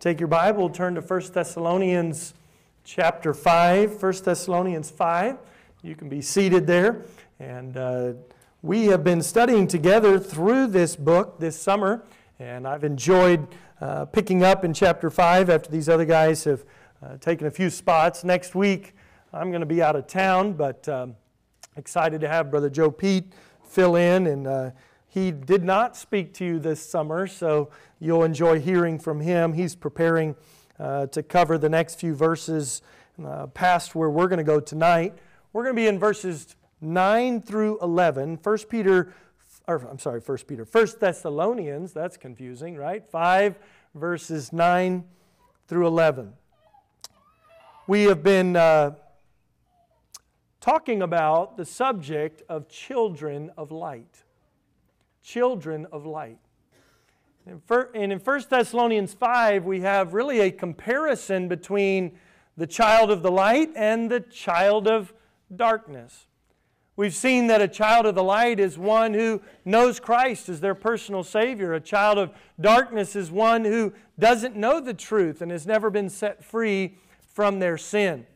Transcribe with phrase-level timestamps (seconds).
[0.00, 2.32] Take your Bible, turn to 1 Thessalonians
[2.84, 4.02] chapter 5.
[4.02, 5.36] 1 Thessalonians 5.
[5.82, 7.02] You can be seated there.
[7.38, 8.12] And uh,
[8.62, 12.02] we have been studying together through this book this summer.
[12.38, 13.46] And I've enjoyed
[13.82, 16.64] uh, picking up in chapter 5 after these other guys have
[17.02, 18.24] uh, taken a few spots.
[18.24, 18.94] Next week,
[19.34, 21.14] I'm going to be out of town, but um,
[21.76, 24.28] excited to have Brother Joe Pete fill in.
[24.28, 24.70] And uh,
[25.10, 27.68] he did not speak to you this summer, so
[27.98, 29.52] you'll enjoy hearing from him.
[29.52, 30.36] He's preparing
[30.78, 32.80] uh, to cover the next few verses
[33.22, 35.18] uh, past where we're going to go tonight.
[35.52, 38.38] We're going to be in verses 9 through 11.
[38.40, 39.12] 1 Peter,
[39.66, 43.04] or I'm sorry, 1 Peter, 1 Thessalonians, that's confusing, right?
[43.04, 43.58] 5
[43.96, 45.02] verses 9
[45.66, 46.34] through 11.
[47.88, 48.94] We have been uh,
[50.60, 54.22] talking about the subject of children of light.
[55.22, 56.38] Children of light.
[57.46, 62.18] And in 1 Thessalonians 5, we have really a comparison between
[62.56, 65.12] the child of the light and the child of
[65.54, 66.26] darkness.
[66.96, 70.74] We've seen that a child of the light is one who knows Christ as their
[70.74, 71.72] personal Savior.
[71.72, 76.10] A child of darkness is one who doesn't know the truth and has never been
[76.10, 76.98] set free
[77.32, 78.26] from their sin.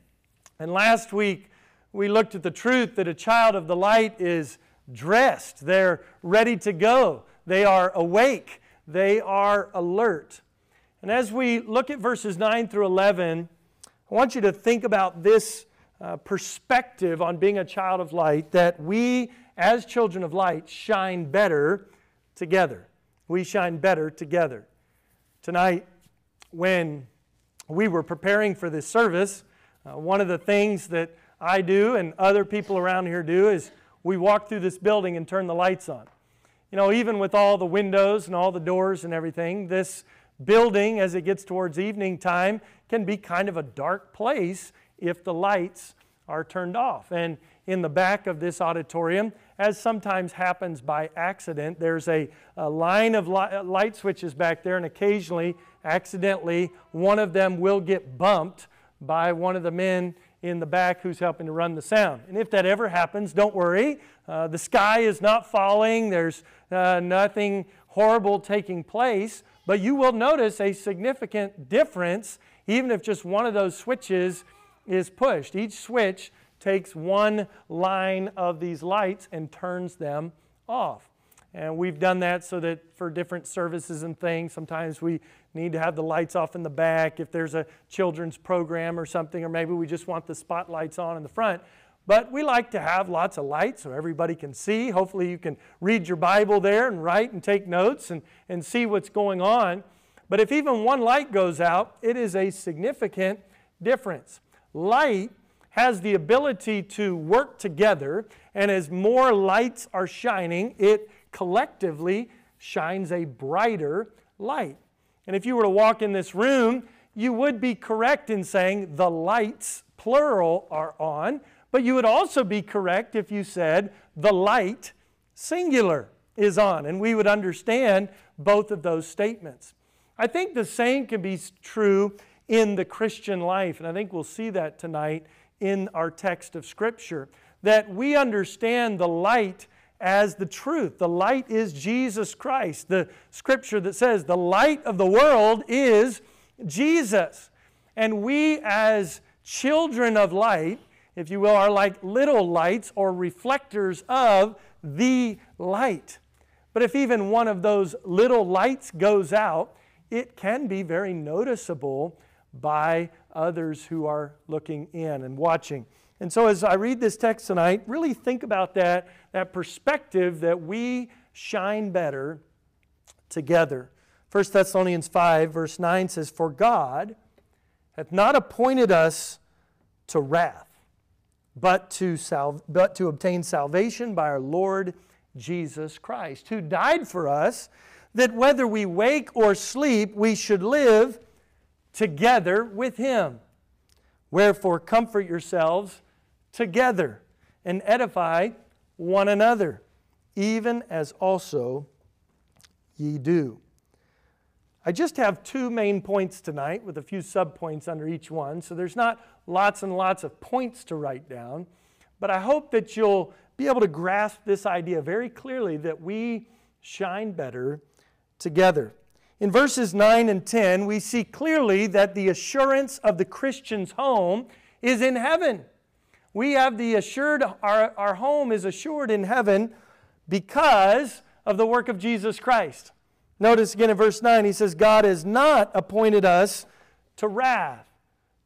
[0.59, 1.51] And last week,
[1.93, 4.57] we looked at the truth that a child of the light is
[4.93, 10.41] dressed, they're ready to go, they are awake, they are alert.
[11.03, 13.49] And as we look at verses 9 through 11,
[14.11, 15.67] I want you to think about this
[16.01, 21.31] uh, perspective on being a child of light that we, as children of light, shine
[21.31, 21.89] better
[22.35, 22.89] together.
[23.29, 24.67] We shine better together.
[25.43, 25.87] Tonight,
[26.51, 27.07] when
[27.69, 29.45] we were preparing for this service,
[29.87, 33.71] uh, one of the things that I do and other people around here do is
[34.05, 36.07] we walk through this building and turn the lights on.
[36.71, 40.05] You know, even with all the windows and all the doors and everything, this
[40.45, 45.25] building, as it gets towards evening time, can be kind of a dark place if
[45.25, 45.95] the lights
[46.29, 47.11] are turned off.
[47.13, 52.69] And in the back of this auditorium, as sometimes happens by accident, there's a, a
[52.69, 58.19] line of li- light switches back there, and occasionally, accidentally, one of them will get
[58.19, 58.67] bumped
[59.01, 60.15] by one of the men
[60.45, 62.21] in the back who's helping to run the sound.
[62.29, 63.99] And if that ever happens, don't worry.
[64.29, 70.13] Uh, the sky is not falling, there's uh, nothing horrible taking place, but you will
[70.13, 74.45] notice a significant difference even if just one of those switches
[74.87, 75.57] is pushed.
[75.57, 76.31] Each switch
[76.61, 80.33] takes one line of these lights and turns them
[80.69, 81.14] off.
[81.55, 85.21] And we've done that so that for different services and things, sometimes we
[85.55, 89.07] need to have the lights off in the back if there's a children's program or
[89.07, 91.63] something, or maybe we just want the spotlights on in the front.
[92.09, 94.91] But we like to have lots of lights so everybody can see.
[94.91, 98.85] Hopefully, you can read your Bible there and write and take notes and, and see
[98.85, 99.85] what's going on.
[100.29, 103.39] But if even one light goes out, it is a significant
[103.81, 104.41] difference.
[104.75, 105.31] Light
[105.71, 113.13] has the ability to work together, and as more lights are shining, it collectively shines
[113.13, 114.79] a brighter light.
[115.27, 116.85] And if you were to walk in this room,
[117.15, 121.41] you would be correct in saying the lights, plural, are on,
[121.73, 124.93] but you would also be correct if you said the light,
[125.35, 126.87] singular, is on.
[126.87, 129.75] And we would understand both of those statements.
[130.17, 132.17] I think the same can be true
[132.47, 135.27] in the Christian life, and I think we'll see that tonight
[135.59, 137.29] in our text of Scripture.
[137.63, 139.67] That we understand the light
[140.01, 140.99] as the truth.
[140.99, 142.89] The light is Jesus Christ.
[142.89, 146.21] The scripture that says the light of the world is
[146.67, 147.51] Jesus.
[147.97, 150.81] And we, as children of light,
[151.17, 156.19] if you will, are like little lights or reflectors of the light.
[156.73, 159.77] But if even one of those little lights goes out,
[160.11, 162.19] it can be very noticeable
[162.61, 165.87] by others who are looking in and watching.
[166.21, 170.63] And so, as I read this text tonight, really think about that, that perspective that
[170.63, 172.41] we shine better
[173.29, 173.91] together.
[174.31, 177.17] 1 Thessalonians 5, verse 9 says, For God
[177.93, 179.39] hath not appointed us
[180.09, 180.69] to wrath,
[181.57, 184.95] but to, sal- but to obtain salvation by our Lord
[185.37, 187.69] Jesus Christ, who died for us,
[188.15, 191.19] that whether we wake or sleep, we should live
[191.93, 193.41] together with him.
[194.31, 196.03] Wherefore, comfort yourselves
[196.55, 197.21] together
[197.65, 198.49] and edify
[198.97, 199.83] one another,
[200.37, 201.87] even as also
[202.97, 203.59] ye do.
[204.87, 208.75] I just have two main points tonight with a few subpoints under each one, so
[208.75, 211.67] there's not lots and lots of points to write down,
[212.21, 216.47] but I hope that you'll be able to grasp this idea very clearly that we
[216.81, 217.81] shine better
[218.39, 218.95] together.
[219.41, 224.47] In verses 9 and 10, we see clearly that the assurance of the Christian's home
[224.83, 225.65] is in heaven.
[226.35, 229.73] We have the assured, our, our home is assured in heaven
[230.29, 232.91] because of the work of Jesus Christ.
[233.39, 236.67] Notice again in verse 9, he says, God has not appointed us
[237.17, 237.87] to wrath.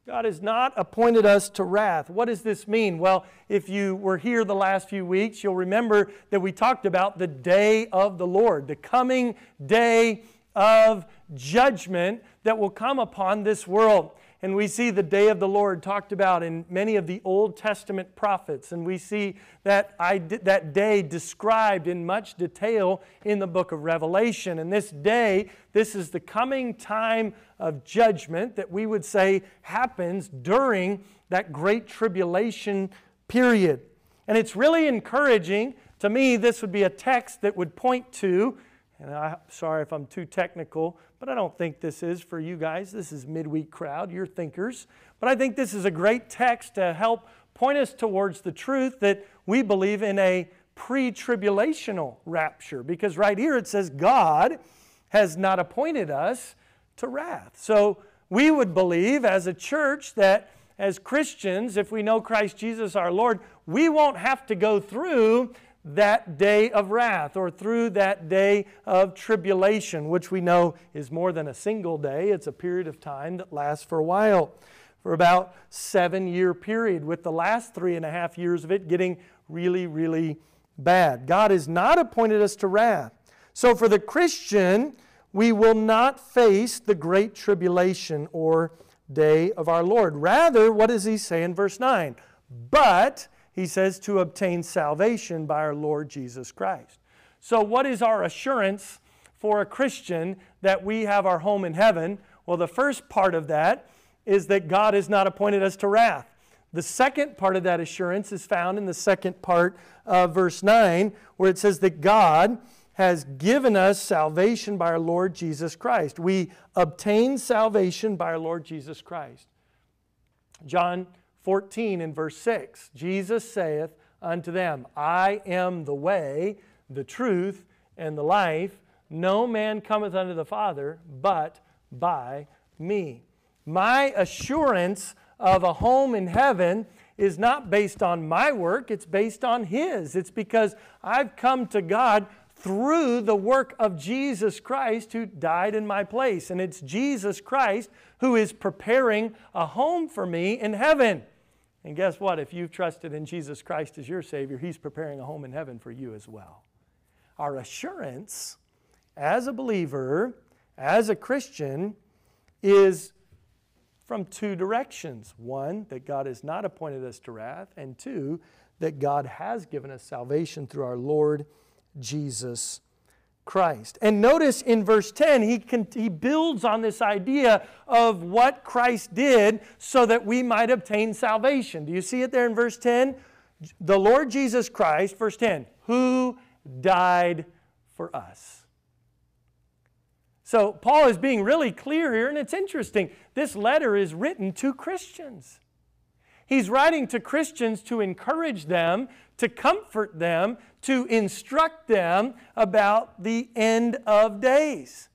[0.05, 2.09] God has not appointed us to wrath.
[2.09, 2.99] What does this mean?
[2.99, 7.19] Well, if you were here the last few weeks, you'll remember that we talked about
[7.19, 10.23] the day of the Lord, the coming day
[10.55, 14.11] of judgment that will come upon this world.
[14.41, 17.57] And we see the day of the Lord talked about in many of the Old
[17.57, 18.71] Testament prophets.
[18.71, 24.59] And we see that, that day described in much detail in the book of Revelation.
[24.59, 30.29] And this day, this is the coming time of judgment that we would say happens
[30.29, 32.89] during that great tribulation
[33.27, 33.81] period.
[34.29, 35.75] And it's really encouraging.
[35.99, 38.57] To me, this would be a text that would point to,
[38.99, 42.55] and I'm sorry if I'm too technical, but I don't think this is for you
[42.55, 42.91] guys.
[42.91, 44.87] This is midweek crowd, you're thinkers.
[45.19, 49.01] But I think this is a great text to help point us towards the truth
[49.01, 52.83] that we believe in a pre tribulational rapture.
[52.83, 54.59] Because right here it says, God
[55.09, 56.55] has not appointed us
[56.97, 57.57] to wrath.
[57.57, 57.97] So
[58.29, 63.11] we would believe as a church that as Christians, if we know Christ Jesus our
[63.11, 65.53] Lord, we won't have to go through
[65.95, 71.31] that day of wrath or through that day of tribulation, which we know is more
[71.31, 72.29] than a single day.
[72.29, 74.53] It's a period of time that lasts for a while,
[75.01, 78.87] for about seven year period, with the last three and a half years of it
[78.87, 80.37] getting really, really
[80.77, 81.27] bad.
[81.27, 83.13] God has not appointed us to wrath.
[83.53, 84.95] So for the Christian,
[85.33, 88.71] we will not face the great tribulation or
[89.11, 90.15] day of our Lord.
[90.15, 92.15] Rather, what does he say in verse 9?
[92.71, 93.27] But
[93.59, 96.99] he says to obtain salvation by our Lord Jesus Christ.
[97.41, 98.99] So, what is our assurance
[99.37, 102.19] for a Christian that we have our home in heaven?
[102.45, 103.89] Well, the first part of that
[104.25, 106.25] is that God has not appointed us to wrath.
[106.71, 111.11] The second part of that assurance is found in the second part of verse 9,
[111.35, 112.59] where it says that God
[112.93, 116.17] has given us salvation by our Lord Jesus Christ.
[116.17, 119.49] We obtain salvation by our Lord Jesus Christ.
[120.65, 121.07] John
[121.43, 123.91] 14 in verse 6 Jesus saith
[124.21, 126.57] unto them, I am the way,
[126.89, 127.65] the truth,
[127.97, 128.79] and the life.
[129.09, 131.59] No man cometh unto the Father but
[131.91, 132.47] by
[132.77, 133.23] me.
[133.65, 136.85] My assurance of a home in heaven
[137.17, 140.15] is not based on my work, it's based on His.
[140.15, 142.27] It's because I've come to God
[142.59, 146.49] through the work of Jesus Christ who died in my place.
[146.49, 147.89] And it's Jesus Christ
[148.19, 151.23] who is preparing a home for me in heaven.
[151.83, 152.39] And guess what?
[152.39, 155.79] If you've trusted in Jesus Christ as your Savior, He's preparing a home in heaven
[155.79, 156.63] for you as well.
[157.37, 158.57] Our assurance
[159.15, 160.35] as a believer,
[160.77, 161.95] as a Christian,
[162.61, 163.13] is
[164.05, 165.33] from two directions.
[165.37, 168.41] One, that God has not appointed us to wrath, and two,
[168.79, 171.45] that God has given us salvation through our Lord
[171.97, 172.81] Jesus
[173.45, 173.97] Christ.
[174.01, 179.13] And notice in verse 10, he, can, he builds on this idea of what Christ
[179.15, 181.85] did so that we might obtain salvation.
[181.85, 183.15] Do you see it there in verse 10?
[183.81, 186.37] The Lord Jesus Christ, verse 10, who
[186.79, 187.45] died
[187.95, 188.65] for us.
[190.43, 193.09] So Paul is being really clear here, and it's interesting.
[193.33, 195.59] This letter is written to Christians.
[196.47, 203.49] He's writing to Christians to encourage them, to comfort them, to instruct them about the
[203.55, 205.09] end of days.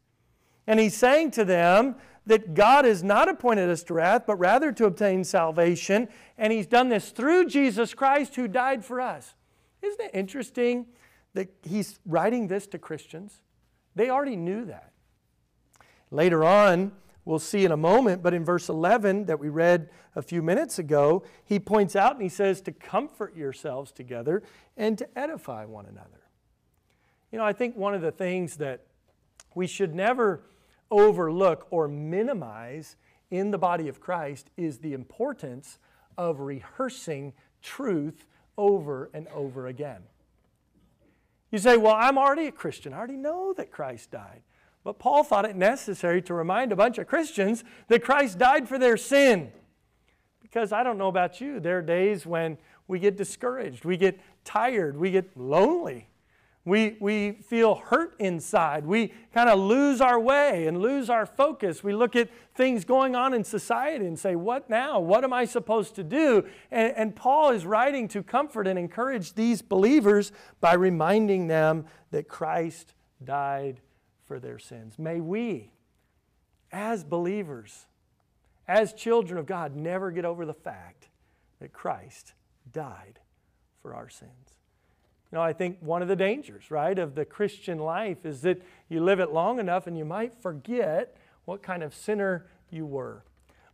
[0.66, 4.72] And he's saying to them that God has not appointed us to wrath, but rather
[4.72, 6.08] to obtain salvation.
[6.38, 9.34] And he's done this through Jesus Christ who died for us.
[9.82, 10.86] Isn't it interesting
[11.34, 13.40] that he's writing this to Christians?
[13.94, 14.92] They already knew that.
[16.10, 16.92] Later on,
[17.24, 20.78] we'll see in a moment, but in verse 11 that we read a few minutes
[20.78, 24.42] ago, he points out and he says to comfort yourselves together
[24.76, 26.20] and to edify one another.
[27.32, 28.84] You know, I think one of the things that
[29.54, 30.42] we should never
[30.90, 32.96] overlook or minimize
[33.30, 35.78] in the body of Christ is the importance
[36.16, 38.26] of rehearsing truth
[38.56, 40.02] over and over again.
[41.50, 42.92] You say, Well, I'm already a Christian.
[42.92, 44.42] I already know that Christ died.
[44.84, 48.78] But Paul thought it necessary to remind a bunch of Christians that Christ died for
[48.78, 49.50] their sin.
[50.42, 54.20] Because I don't know about you, there are days when we get discouraged, we get
[54.44, 56.08] tired, we get lonely.
[56.66, 58.86] We, we feel hurt inside.
[58.86, 61.84] We kind of lose our way and lose our focus.
[61.84, 64.98] We look at things going on in society and say, What now?
[64.98, 66.46] What am I supposed to do?
[66.70, 72.28] And, and Paul is writing to comfort and encourage these believers by reminding them that
[72.28, 73.82] Christ died
[74.34, 74.98] for their sins.
[74.98, 75.70] May we,
[76.72, 77.86] as believers,
[78.66, 81.06] as children of God, never get over the fact
[81.60, 82.32] that Christ
[82.72, 83.20] died
[83.80, 84.56] for our sins.
[85.30, 88.60] You know, I think one of the dangers, right, of the Christian life is that
[88.88, 93.22] you live it long enough and you might forget what kind of sinner you were.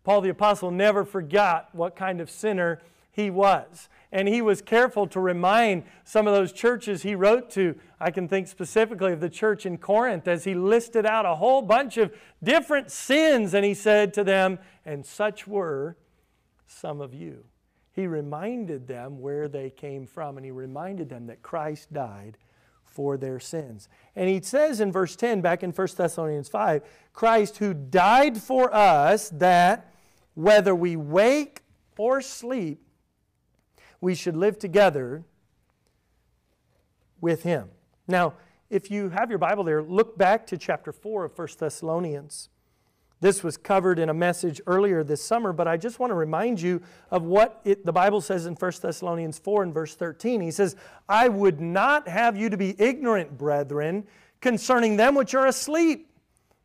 [0.04, 2.82] Paul the Apostle never forgot what kind of sinner
[3.22, 3.88] he was.
[4.12, 7.76] And he was careful to remind some of those churches he wrote to.
[8.00, 11.62] I can think specifically of the church in Corinth as he listed out a whole
[11.62, 12.12] bunch of
[12.42, 13.54] different sins.
[13.54, 15.96] And he said to them, And such were
[16.66, 17.44] some of you.
[17.92, 22.38] He reminded them where they came from, and he reminded them that Christ died
[22.84, 23.88] for their sins.
[24.16, 28.74] And he says in verse 10, back in 1 Thessalonians 5, Christ who died for
[28.74, 29.92] us, that
[30.34, 31.62] whether we wake
[31.96, 32.82] or sleep,
[34.00, 35.24] we should live together
[37.20, 37.68] with him.
[38.08, 38.34] Now,
[38.70, 42.48] if you have your Bible there, look back to chapter 4 of 1 Thessalonians.
[43.20, 46.60] This was covered in a message earlier this summer, but I just want to remind
[46.60, 46.80] you
[47.10, 50.40] of what it, the Bible says in 1 Thessalonians 4 and verse 13.
[50.40, 50.74] He says,
[51.06, 54.06] I would not have you to be ignorant, brethren,
[54.40, 56.08] concerning them which are asleep,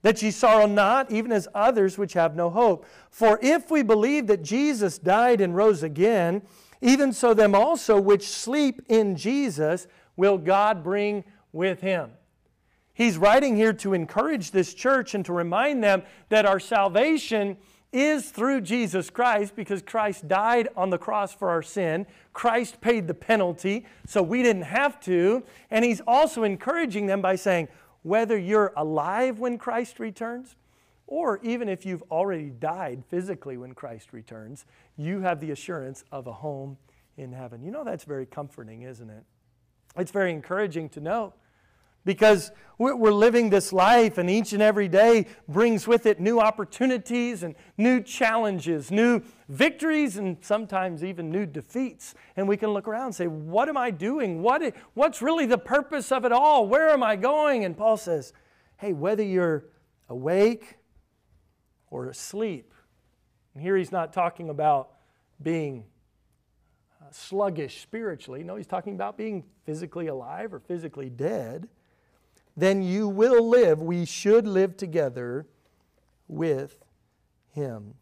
[0.01, 2.85] that ye sorrow not, even as others which have no hope.
[3.09, 6.41] For if we believe that Jesus died and rose again,
[6.81, 12.11] even so, them also which sleep in Jesus will God bring with him.
[12.93, 17.57] He's writing here to encourage this church and to remind them that our salvation
[17.91, 22.05] is through Jesus Christ because Christ died on the cross for our sin.
[22.33, 25.43] Christ paid the penalty, so we didn't have to.
[25.71, 27.69] And he's also encouraging them by saying,
[28.01, 30.55] whether you're alive when Christ returns,
[31.07, 34.65] or even if you've already died physically when Christ returns,
[34.97, 36.77] you have the assurance of a home
[37.17, 37.63] in heaven.
[37.63, 39.23] You know, that's very comforting, isn't it?
[39.97, 41.33] It's very encouraging to know
[42.05, 47.41] because we're living this life, and each and every day brings with it new opportunities
[47.41, 52.13] and new challenges, new victories, and sometimes even new defeats.
[52.35, 54.43] And we can look around and say, What am I doing?
[54.43, 56.67] What, what's really the purpose of it all?
[56.67, 57.65] Where am I going?
[57.65, 58.33] And Paul says,
[58.77, 59.65] Hey, whether you're
[60.07, 60.75] awake
[61.89, 62.73] or asleep.
[63.53, 64.91] And here he's not talking about
[65.41, 65.85] being
[67.01, 68.43] uh, sluggish spiritually.
[68.43, 71.67] No, he's talking about being physically alive or physically dead.
[72.57, 73.81] Then you will live.
[73.81, 75.47] We should live together
[76.27, 76.77] with
[77.51, 77.95] him.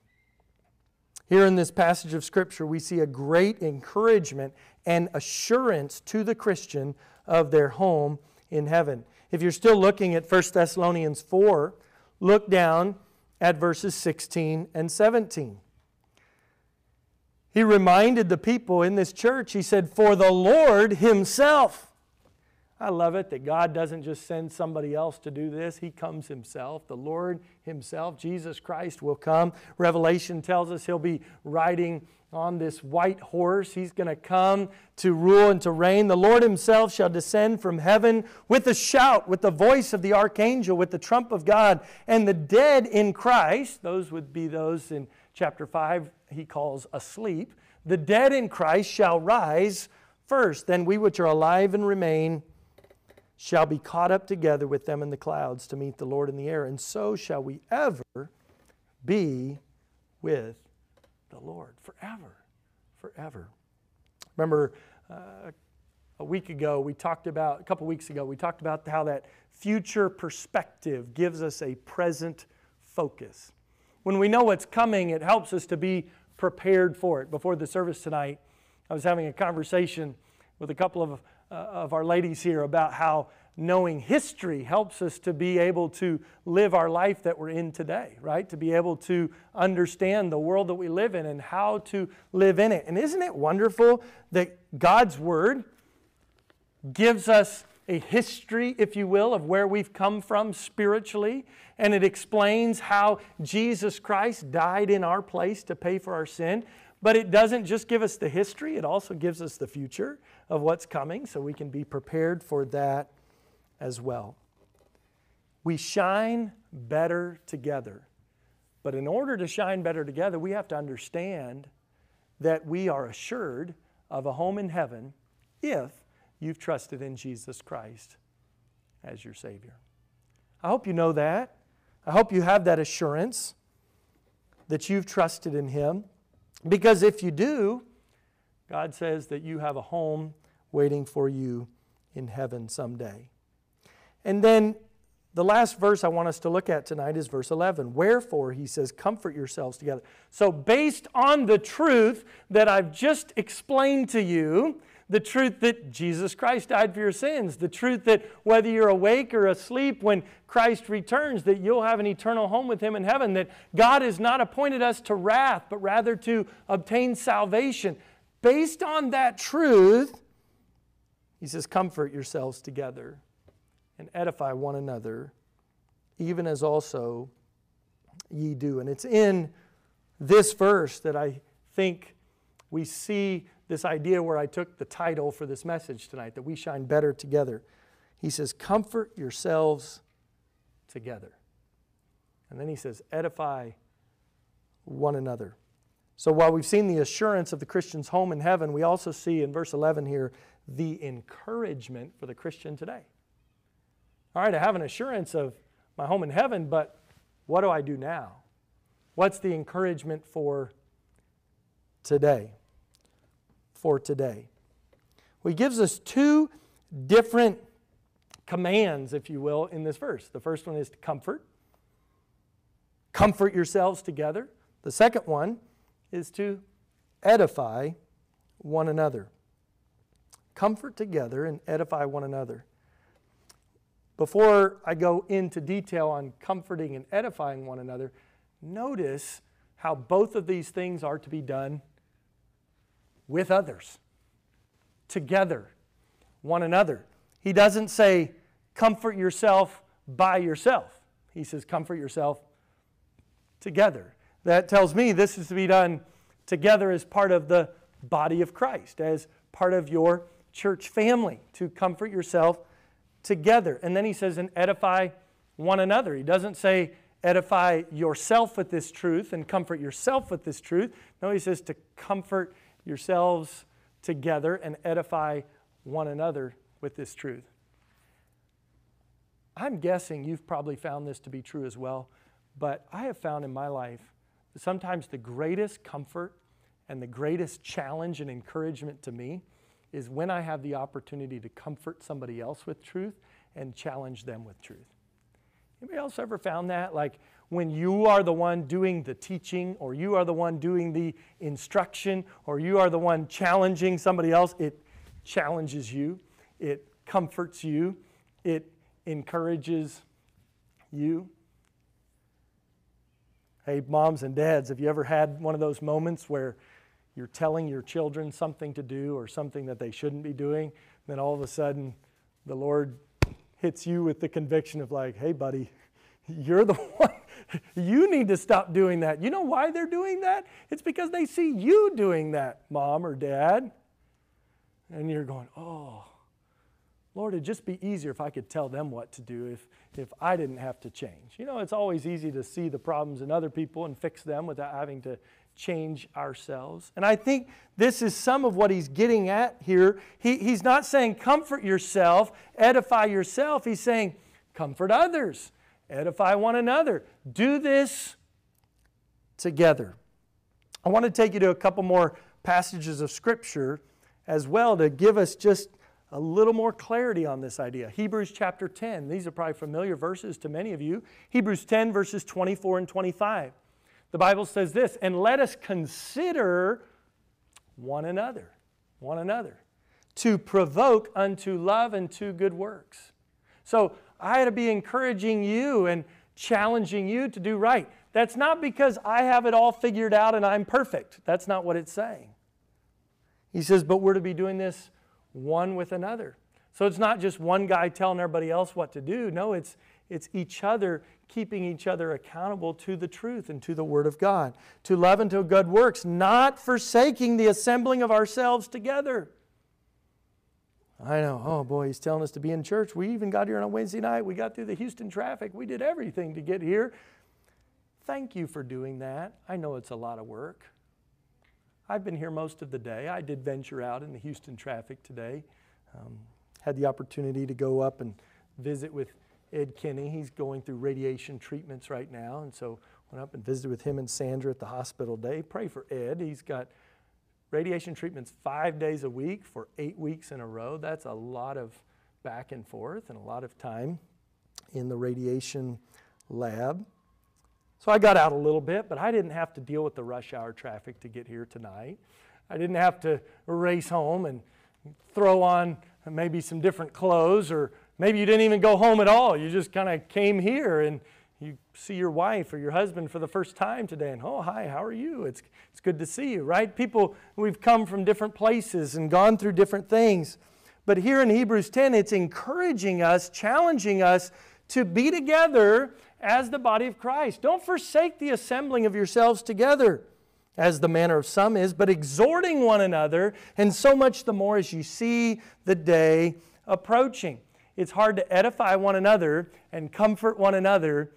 [1.28, 4.54] Here in this passage of Scripture, we see a great encouragement
[4.86, 8.20] and assurance to the Christian of their home
[8.52, 9.06] in heaven.
[9.32, 11.74] If you're still looking at 1 Thessalonians 4,
[12.20, 12.96] look down
[13.44, 15.60] at verses 16 and 17.
[17.52, 21.93] He reminded the people in this church, he said, For the Lord Himself.
[22.84, 26.28] I love it that God doesn't just send somebody else to do this, He comes
[26.28, 26.86] Himself.
[26.88, 29.54] The Lord Himself, Jesus Christ, will come.
[29.78, 33.74] Revelation tells us He'll be riding on this white horse.
[33.74, 36.08] He's going to come to rule and to reign.
[36.08, 40.14] The Lord himself shall descend from heaven with a shout, with the voice of the
[40.14, 41.80] archangel, with the trump of God.
[42.08, 47.54] And the dead in Christ, those would be those in chapter 5 he calls asleep.
[47.86, 49.90] The dead in Christ shall rise
[50.28, 50.68] first.
[50.68, 52.42] Then we which are alive and remain
[53.38, 56.38] shall be caught up together with them in the clouds to meet the Lord in
[56.38, 56.66] the air.
[56.66, 58.32] And so shall we ever
[59.06, 59.60] be
[60.22, 60.56] with
[61.30, 62.38] the Lord forever,
[63.00, 63.50] forever.
[64.38, 64.74] Remember,
[65.10, 65.52] uh,
[66.20, 69.26] a week ago, we talked about, a couple weeks ago, we talked about how that
[69.52, 72.46] future perspective gives us a present
[72.84, 73.52] focus.
[74.04, 77.32] When we know what's coming, it helps us to be prepared for it.
[77.32, 78.40] Before the service tonight,
[78.90, 80.16] I was having a conversation
[80.60, 81.22] with a couple of,
[81.54, 86.20] uh, of our ladies here about how knowing history helps us to be able to
[86.48, 88.50] live our life that we're in today, right?
[88.50, 92.58] To be able to understand the world that we live in and how to live
[92.58, 92.86] in it.
[92.88, 95.64] And isn't it wonderful that God's Word
[96.92, 101.46] gives us a history, if you will, of where we've come from spiritually,
[101.78, 106.64] and it explains how Jesus Christ died in our place to pay for our sin.
[107.04, 110.20] But it doesn't just give us the history, it also gives us the future
[110.50, 113.12] of what's coming so we can be prepared for that
[113.82, 114.38] as well.
[115.66, 118.08] We shine better together.
[118.84, 121.68] But in order to shine better together, we have to understand
[122.40, 123.74] that we are assured
[124.10, 125.14] of a home in heaven
[125.62, 125.92] if
[126.40, 128.16] you've trusted in Jesus Christ
[129.04, 129.76] as your Savior.
[130.64, 131.58] I hope you know that.
[132.06, 133.56] I hope you have that assurance
[134.70, 136.06] that you've trusted in Him.
[136.68, 137.84] Because if you do,
[138.70, 140.34] God says that you have a home
[140.72, 141.68] waiting for you
[142.16, 143.30] in heaven someday.
[144.26, 144.76] And then
[145.34, 147.94] the last verse I want us to look at tonight is verse 11.
[147.94, 150.04] Wherefore, he says, comfort yourselves together.
[150.30, 154.80] So, based on the truth that I've just explained to you,
[155.10, 159.34] the truth that Jesus Christ died for your sins, the truth that whether you're awake
[159.34, 163.34] or asleep when Christ returns, that you'll have an eternal home with Him in heaven,
[163.34, 167.98] that God has not appointed us to wrath, but rather to obtain salvation.
[168.42, 170.24] Based on that truth,
[171.40, 173.18] He says, Comfort yourselves together
[174.00, 175.34] and edify one another,
[176.18, 177.30] even as also
[178.30, 178.80] ye do.
[178.80, 179.52] And it's in
[180.20, 181.42] this verse that I
[181.76, 182.16] think
[182.72, 186.56] we see this idea where I took the title for this message tonight that we
[186.56, 187.64] shine better together.
[188.20, 190.02] He says, Comfort yourselves
[190.88, 191.34] together.
[192.50, 193.72] And then he says, Edify
[194.86, 195.56] one another.
[196.16, 199.42] So while we've seen the assurance of the Christian's home in heaven, we also see
[199.42, 200.32] in verse 11 here
[200.68, 203.02] the encouragement for the Christian today.
[204.36, 205.54] All right, I have an assurance of
[205.98, 207.00] my home in heaven, but
[207.46, 208.38] what do I do now?
[209.16, 210.72] What's the encouragement for
[212.04, 212.52] today?
[213.84, 214.48] For today.
[215.46, 216.50] He gives us two
[217.06, 217.60] different
[218.48, 220.30] commands, if you will, in this verse.
[220.30, 221.44] The first one is to comfort.
[223.12, 224.48] Comfort yourselves together.
[224.84, 225.58] The second one
[226.14, 226.62] is to
[227.24, 227.90] edify
[228.60, 229.28] one another.
[230.56, 232.64] Comfort together and edify one another.
[234.16, 238.14] Before I go into detail on comforting and edifying one another,
[238.62, 239.42] notice
[239.76, 241.82] how both of these things are to be done
[243.28, 244.00] with others,
[245.08, 245.70] together,
[246.42, 247.06] one another.
[247.42, 248.32] He doesn't say,
[248.76, 251.00] comfort yourself by yourself.
[251.34, 252.40] He says, comfort yourself
[253.60, 254.16] together.
[254.44, 256.02] That tells me this is to be done
[256.46, 257.70] together as part of the
[258.04, 262.60] body of Christ, as part of your church family, to comfort yourself
[263.24, 263.80] together.
[263.82, 265.10] And then he says, and edify
[265.56, 266.16] one another.
[266.16, 270.94] He doesn't say, edify yourself with this truth and comfort yourself with this truth.
[271.22, 272.54] No, he says to comfort
[272.86, 273.66] yourselves
[274.02, 275.42] together and edify
[275.84, 277.50] one another with this truth.
[279.56, 282.10] I'm guessing you've probably found this to be true as well,
[282.58, 284.02] but I have found in my life
[284.54, 286.34] that sometimes the greatest comfort
[286.90, 289.42] and the greatest challenge and encouragement to me
[289.92, 293.20] is when I have the opportunity to comfort somebody else with truth
[293.56, 294.93] and challenge them with truth.
[295.84, 296.96] Anybody else ever found that?
[296.96, 297.20] Like
[297.50, 301.14] when you are the one doing the teaching, or you are the one doing the
[301.42, 304.82] instruction, or you are the one challenging somebody else, it
[305.26, 306.22] challenges you,
[306.58, 307.98] it comforts you,
[308.46, 308.72] it
[309.06, 310.04] encourages
[310.94, 311.28] you.
[313.66, 316.56] Hey, moms and dads, have you ever had one of those moments where
[317.14, 321.08] you're telling your children something to do or something that they shouldn't be doing, and
[321.08, 321.94] then all of a sudden
[322.46, 322.98] the Lord
[323.64, 325.72] hits you with the conviction of, like, hey, buddy,
[326.28, 327.10] you're the one.
[327.76, 329.24] You need to stop doing that.
[329.24, 330.46] You know why they're doing that?
[330.70, 333.72] It's because they see you doing that, mom or dad.
[334.94, 336.04] And you're going, oh,
[337.16, 340.12] Lord, it'd just be easier if I could tell them what to do if, if
[340.20, 341.36] I didn't have to change.
[341.38, 344.46] You know, it's always easy to see the problems in other people and fix them
[344.46, 345.18] without having to
[345.56, 346.92] change ourselves.
[346.96, 350.00] And I think this is some of what he's getting at here.
[350.18, 353.66] He, he's not saying comfort yourself, edify yourself.
[353.66, 354.16] He's saying
[354.54, 355.52] comfort others,
[355.90, 357.04] edify one another.
[357.32, 358.16] Do this
[359.38, 359.96] together.
[360.86, 363.82] I want to take you to a couple more passages of Scripture
[364.28, 365.70] as well to give us just
[366.12, 367.90] a little more clarity on this idea.
[367.90, 369.08] Hebrews chapter 10.
[369.08, 371.02] These are probably familiar verses to many of you.
[371.30, 373.54] Hebrews 10, verses 24 and 25.
[374.14, 376.84] The Bible says this, and let us consider
[377.76, 378.52] one another,
[379.00, 379.58] one another,
[380.16, 383.12] to provoke unto love and to good works.
[383.64, 387.90] So I had to be encouraging you and challenging you to do right.
[388.12, 391.20] That's not because I have it all figured out and I'm perfect.
[391.26, 392.30] That's not what it's saying.
[393.52, 394.92] He says, but we're to be doing this
[395.32, 396.38] one with another.
[396.72, 399.32] So it's not just one guy telling everybody else what to do.
[399.32, 399.76] No, it's,
[400.10, 404.20] it's each other keeping each other accountable to the truth and to the Word of
[404.20, 404.54] God.
[404.84, 409.32] To love and to good works, not forsaking the assembling of ourselves together.
[411.04, 412.96] I know, oh boy, he's telling us to be in church.
[412.96, 414.22] We even got here on a Wednesday night.
[414.24, 415.52] We got through the Houston traffic.
[415.54, 416.94] We did everything to get here.
[418.06, 419.34] Thank you for doing that.
[419.50, 420.64] I know it's a lot of work.
[421.90, 423.08] I've been here most of the day.
[423.08, 425.44] I did venture out in the Houston traffic today.
[425.96, 426.20] Um,
[426.62, 428.14] had the opportunity to go up and
[428.60, 429.12] visit with
[429.54, 430.10] Ed Kinney.
[430.10, 432.80] He's going through radiation treatments right now, and so
[433.12, 435.42] went up and visited with him and Sandra at the hospital day.
[435.42, 436.20] Pray for Ed.
[436.20, 436.68] He's got
[437.52, 440.78] radiation treatments five days a week for eight weeks in a row.
[440.78, 441.72] That's a lot of
[442.24, 444.00] back and forth and a lot of time
[444.74, 445.78] in the radiation
[446.30, 446.84] lab.
[447.78, 450.04] So I got out a little bit, but I didn't have to deal with the
[450.04, 452.00] rush hour traffic to get here tonight.
[452.50, 454.42] I didn't have to race home and
[455.14, 455.78] throw on
[456.10, 457.72] maybe some different clothes, or
[458.04, 459.38] maybe you didn't even go home at all.
[459.38, 461.00] You just kind of came here and
[461.40, 464.68] you see your wife or your husband for the first time today, and oh, hi,
[464.68, 465.24] how are you?
[465.24, 466.76] It's, it's good to see you, right?
[466.76, 470.38] People, we've come from different places and gone through different things.
[470.86, 474.32] But here in Hebrews 10, it's encouraging us, challenging us
[474.68, 477.42] to be together as the body of Christ.
[477.42, 480.04] Don't forsake the assembling of yourselves together,
[480.58, 484.58] as the manner of some is, but exhorting one another, and so much the more
[484.58, 486.36] as you see the day
[486.68, 487.40] approaching.
[487.76, 491.12] It's hard to edify one another and comfort one another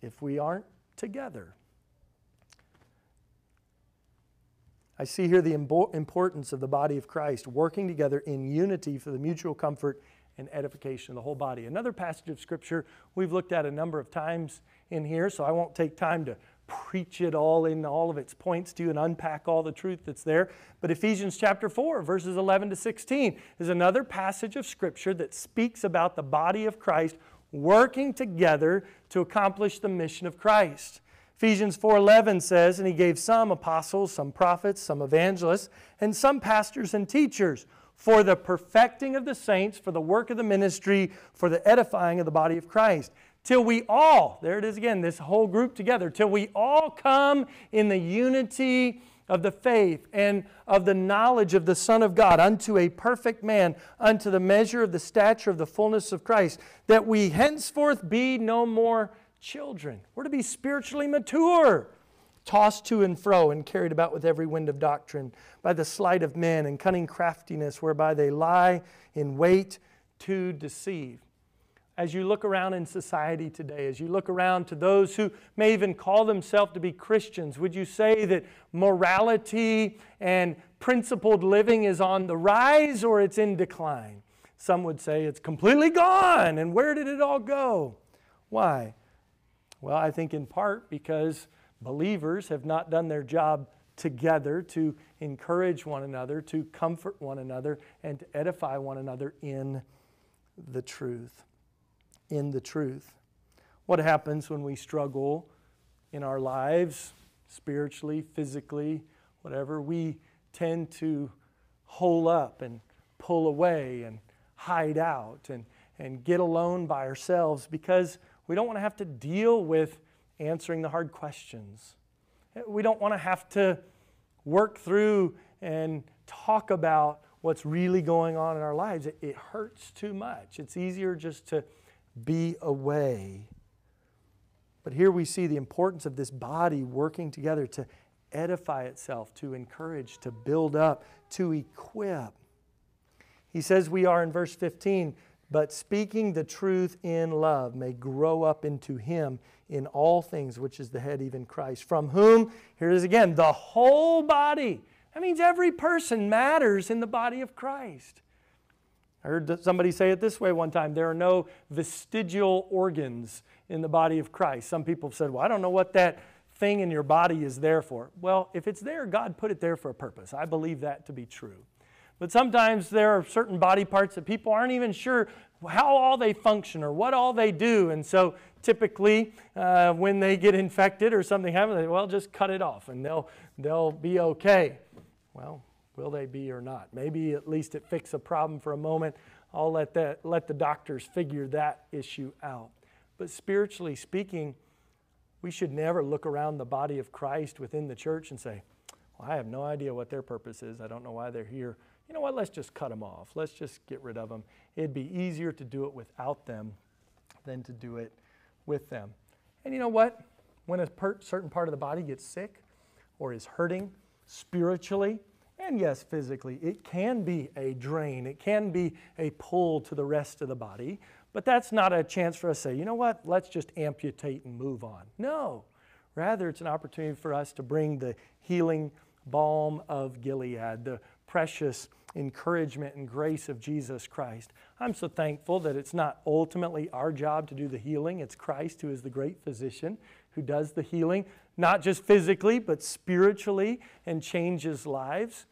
[0.00, 0.64] if we aren't
[0.96, 1.54] together.
[4.98, 9.10] I see here the importance of the body of Christ working together in unity for
[9.10, 10.02] the mutual comfort
[10.38, 11.66] and edification of the whole body.
[11.66, 15.50] Another passage of Scripture we've looked at a number of times in here, so I
[15.50, 16.36] won't take time to
[16.66, 20.00] preach it all in all of its points to you and unpack all the truth
[20.04, 20.50] that's there.
[20.80, 25.84] But Ephesians chapter 4, verses 11 to 16, is another passage of Scripture that speaks
[25.84, 27.16] about the body of Christ
[27.52, 31.00] working together to accomplish the mission of Christ.
[31.36, 35.68] Ephesians 4:11 says, "And he gave some apostles, some prophets, some evangelists,
[36.00, 40.38] and some pastors and teachers for the perfecting of the saints, for the work of
[40.38, 43.12] the ministry, for the edifying of the body of Christ."
[43.46, 47.46] Till we all, there it is again, this whole group together, till we all come
[47.70, 52.40] in the unity of the faith and of the knowledge of the Son of God
[52.40, 56.58] unto a perfect man, unto the measure of the stature of the fullness of Christ,
[56.88, 60.00] that we henceforth be no more children.
[60.16, 61.86] We're to be spiritually mature,
[62.44, 65.30] tossed to and fro and carried about with every wind of doctrine
[65.62, 68.82] by the sleight of men and cunning craftiness whereby they lie
[69.14, 69.78] in wait
[70.18, 71.20] to deceive
[71.98, 75.72] as you look around in society today, as you look around to those who may
[75.72, 82.00] even call themselves to be Christians, would you say that morality and principled living is
[82.00, 84.22] on the rise or it's in decline?
[84.58, 87.96] Some would say it's completely gone, and where did it all go?
[88.50, 88.94] Why?
[89.80, 91.46] Well, I think in part because
[91.80, 97.78] believers have not done their job together to encourage one another, to comfort one another,
[98.02, 99.80] and to edify one another in
[100.72, 101.46] the truth
[102.28, 103.12] in the truth.
[103.86, 105.48] What happens when we struggle
[106.12, 107.12] in our lives,
[107.48, 109.04] spiritually, physically,
[109.42, 109.80] whatever?
[109.80, 110.18] We
[110.52, 111.30] tend to
[111.84, 112.80] hole up and
[113.18, 114.18] pull away and
[114.56, 115.64] hide out and,
[115.98, 119.98] and get alone by ourselves because we don't want to have to deal with
[120.38, 121.96] answering the hard questions.
[122.66, 123.78] We don't want to have to
[124.44, 129.06] work through and talk about what's really going on in our lives.
[129.06, 130.58] It, it hurts too much.
[130.58, 131.64] It's easier just to
[132.24, 133.48] be away.
[134.84, 137.86] But here we see the importance of this body working together to
[138.32, 142.32] edify itself, to encourage, to build up, to equip.
[143.52, 145.14] He says we are in verse 15,
[145.50, 150.78] but speaking the truth in love may grow up into him in all things, which
[150.78, 154.80] is the head, even Christ, from whom, here it is again, the whole body.
[155.14, 158.20] That means every person matters in the body of Christ.
[159.26, 163.80] I heard somebody say it this way one time there are no vestigial organs in
[163.80, 164.68] the body of Christ.
[164.68, 166.20] Some people have said, Well, I don't know what that
[166.54, 168.10] thing in your body is there for.
[168.20, 170.32] Well, if it's there, God put it there for a purpose.
[170.32, 171.56] I believe that to be true.
[172.20, 175.26] But sometimes there are certain body parts that people aren't even sure
[175.68, 177.90] how all they function or what all they do.
[177.90, 182.50] And so typically, uh, when they get infected or something happens, they, well, just cut
[182.50, 184.78] it off and they'll, they'll be okay.
[185.34, 185.64] Well,
[185.96, 186.88] Will they be or not?
[186.92, 189.16] Maybe at least it fixes a problem for a moment.
[189.52, 192.68] I'll let, that, let the doctors figure that issue out.
[193.18, 194.54] But spiritually speaking,
[195.40, 198.62] we should never look around the body of Christ within the church and say,
[199.18, 200.80] well, I have no idea what their purpose is.
[200.80, 201.78] I don't know why they're here.
[202.08, 202.34] You know what?
[202.34, 203.30] Let's just cut them off.
[203.34, 204.44] Let's just get rid of them.
[204.76, 206.74] It'd be easier to do it without them
[207.46, 208.12] than to do it
[208.66, 209.10] with them.
[209.64, 210.20] And you know what?
[210.66, 210.88] When a
[211.20, 212.62] certain part of the body gets sick
[213.18, 213.92] or is hurting
[214.26, 215.20] spiritually,
[215.58, 220.04] and yes, physically, it can be a drain, it can be a pull to the
[220.04, 221.00] rest of the body,
[221.32, 224.44] but that's not a chance for us to say, you know what, let's just amputate
[224.44, 225.02] and move on.
[225.18, 225.64] No.
[226.14, 228.90] Rather, it's an opportunity for us to bring the healing
[229.26, 234.52] balm of Gilead, the precious encouragement and grace of Jesus Christ.
[234.80, 238.80] I'm so thankful that it's not ultimately our job to do the healing, it's Christ
[238.80, 239.98] who is the great physician
[240.36, 241.24] who does the healing
[241.56, 245.46] not just physically, but spiritually, and changes lives.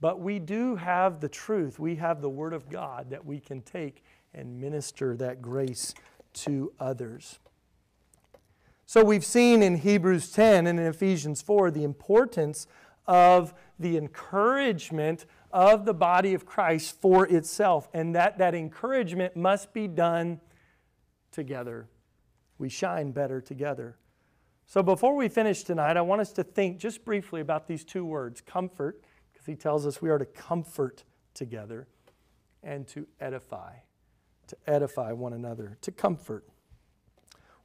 [0.00, 1.78] But we do have the truth.
[1.78, 5.94] We have the Word of God that we can take and minister that grace
[6.34, 7.40] to others.
[8.86, 12.66] So we've seen in Hebrews 10 and in Ephesians 4 the importance
[13.06, 19.74] of the encouragement of the body of Christ for itself, and that that encouragement must
[19.74, 20.40] be done
[21.32, 21.88] together.
[22.56, 23.97] We shine better together.
[24.70, 28.04] So before we finish tonight, I want us to think just briefly about these two
[28.04, 29.02] words comfort,
[29.32, 31.88] because he tells us we are to comfort together,
[32.62, 33.76] and to edify,
[34.46, 36.44] to edify one another, to comfort.